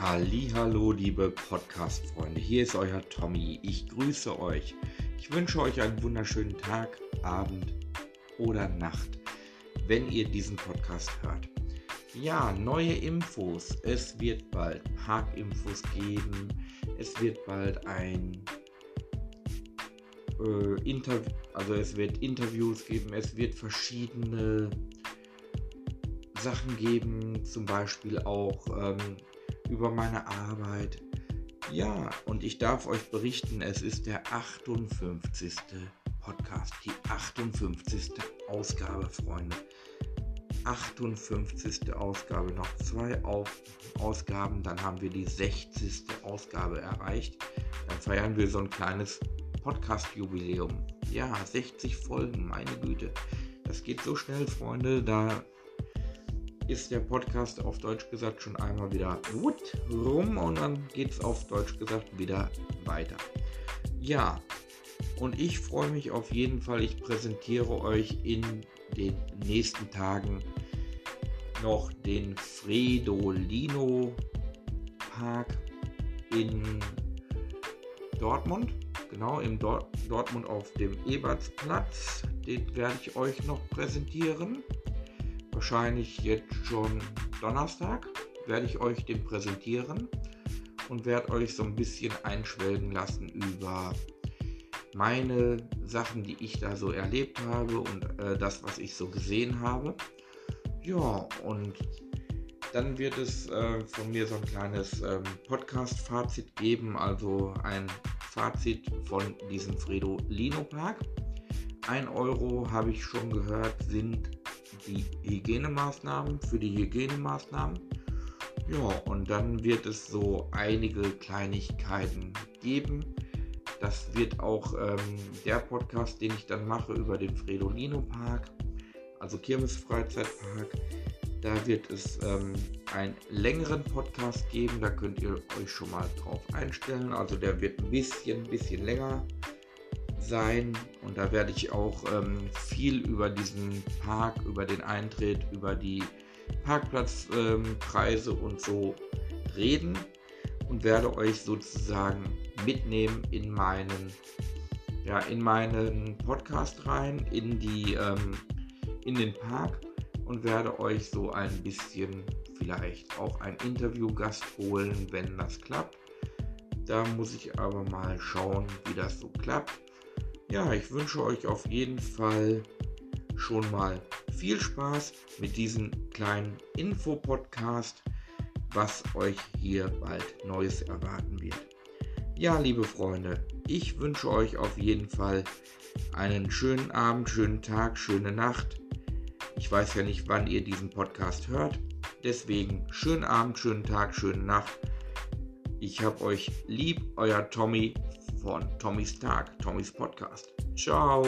[0.00, 2.38] Hallo, liebe Podcast-Freunde.
[2.40, 3.58] Hier ist euer Tommy.
[3.64, 4.76] Ich grüße euch.
[5.18, 7.74] Ich wünsche euch einen wunderschönen Tag, Abend
[8.38, 9.18] oder Nacht,
[9.88, 11.48] wenn ihr diesen Podcast hört.
[12.14, 13.74] Ja, neue Infos.
[13.82, 16.46] Es wird bald Parkinfos geben.
[16.96, 18.40] Es wird bald ein
[20.38, 23.12] äh, Interview, also es wird Interviews geben.
[23.14, 24.70] Es wird verschiedene
[26.40, 29.16] Sachen geben, zum Beispiel auch ähm,
[29.68, 31.02] über meine Arbeit.
[31.70, 35.54] Ja, und ich darf euch berichten, es ist der 58.
[36.20, 38.12] Podcast, die 58.
[38.48, 39.56] Ausgabe, Freunde.
[40.64, 41.92] 58.
[41.94, 43.62] Ausgabe, noch zwei Auf
[43.98, 46.04] Ausgaben, dann haben wir die 60.
[46.22, 47.36] Ausgabe erreicht.
[47.88, 49.20] Dann feiern wir so ein kleines
[49.62, 50.86] Podcast-Jubiläum.
[51.10, 53.10] Ja, 60 Folgen, meine Güte.
[53.64, 55.02] Das geht so schnell, Freunde.
[55.02, 55.42] Da
[56.68, 61.20] ist der Podcast auf Deutsch gesagt schon einmal wieder gut rum und dann geht es
[61.24, 62.50] auf Deutsch gesagt wieder
[62.84, 63.16] weiter.
[63.98, 64.38] Ja,
[65.18, 66.82] und ich freue mich auf jeden Fall.
[66.82, 68.42] Ich präsentiere euch in
[68.96, 69.16] den
[69.46, 70.42] nächsten Tagen
[71.62, 74.14] noch den Fredolino
[74.98, 75.56] Park
[76.32, 76.80] in
[78.18, 78.74] Dortmund.
[79.10, 82.22] Genau, im Dor Dortmund auf dem Ebertsplatz.
[82.46, 84.62] Den werde ich euch noch präsentieren
[85.52, 87.00] wahrscheinlich jetzt schon
[87.40, 88.06] Donnerstag,
[88.46, 90.08] werde ich euch den präsentieren
[90.88, 93.92] und werde euch so ein bisschen einschwelgen lassen über
[94.94, 99.60] meine Sachen, die ich da so erlebt habe und äh, das, was ich so gesehen
[99.60, 99.94] habe.
[100.82, 101.74] Ja, und
[102.72, 107.86] dann wird es äh, von mir so ein kleines ähm, Podcast-Fazit geben, also ein
[108.30, 110.98] Fazit von diesem Fredo Lino Park.
[111.88, 114.37] 1 Euro habe ich schon gehört, sind
[114.88, 117.78] die Hygienemaßnahmen für die Hygienemaßnahmen.
[118.68, 123.04] Ja, und dann wird es so einige Kleinigkeiten geben.
[123.80, 124.98] Das wird auch ähm,
[125.44, 128.50] der Podcast, den ich dann mache über den Fredolino Park,
[129.20, 130.68] also Kirmes Freizeitpark.
[131.40, 132.52] Da wird es ähm,
[132.92, 137.12] einen längeren Podcast geben, da könnt ihr euch schon mal drauf einstellen.
[137.12, 139.24] Also der wird ein bisschen, bisschen länger
[140.20, 145.74] sein und da werde ich auch ähm, viel über diesen Park, über den Eintritt, über
[145.74, 146.02] die
[146.64, 148.94] Parkplatzpreise ähm, und so
[149.56, 149.98] reden
[150.68, 152.24] und werde euch sozusagen
[152.66, 154.12] mitnehmen in meinen
[155.04, 158.36] ja in meinen Podcast rein in die ähm,
[159.04, 159.80] in den Park
[160.26, 162.22] und werde euch so ein bisschen
[162.58, 165.96] vielleicht auch ein Interviewgast holen, wenn das klappt.
[166.84, 169.80] Da muss ich aber mal schauen, wie das so klappt.
[170.50, 172.62] Ja, ich wünsche euch auf jeden Fall
[173.36, 174.00] schon mal
[174.34, 178.02] viel Spaß mit diesem kleinen Info-Podcast,
[178.72, 181.66] was euch hier bald Neues erwarten wird.
[182.34, 185.44] Ja, liebe Freunde, ich wünsche euch auf jeden Fall
[186.14, 188.80] einen schönen Abend, schönen Tag, schöne Nacht.
[189.58, 191.78] Ich weiß ja nicht, wann ihr diesen Podcast hört.
[192.24, 194.78] Deswegen schönen Abend, schönen Tag, schöne Nacht.
[195.78, 197.92] Ich hab euch lieb, euer Tommy
[198.42, 200.52] von Tommy Stark, Tommys Podcast.
[200.76, 201.22] Ciao.